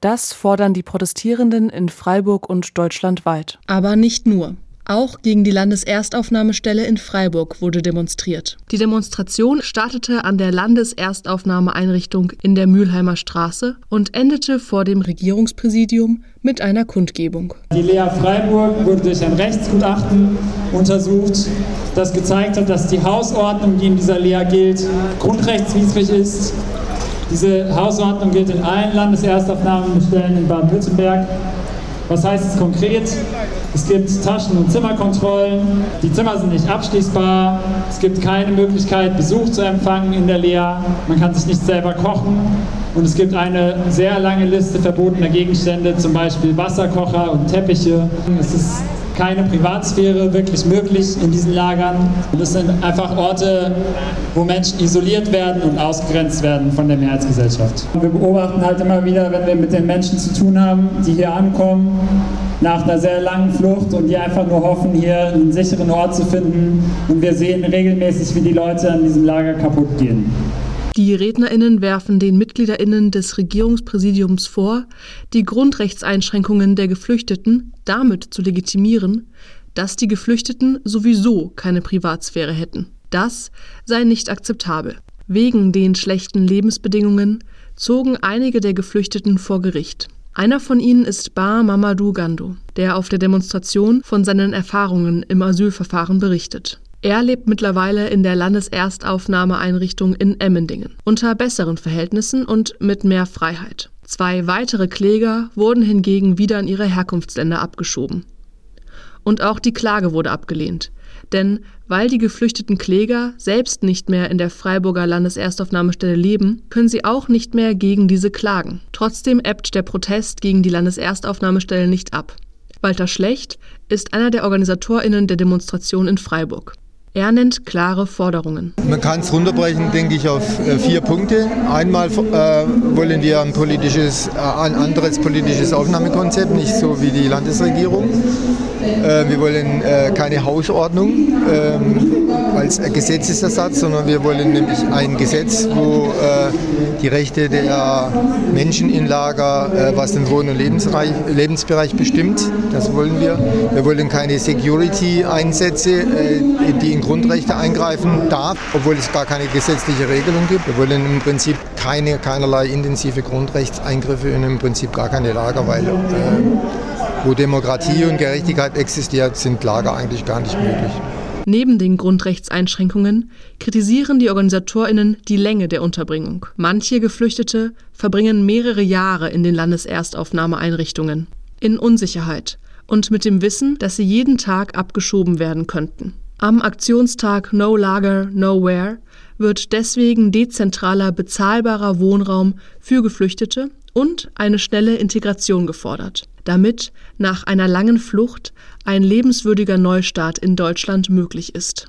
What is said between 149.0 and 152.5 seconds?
Lager, was den Wohn- und Lebensbereich bestimmt,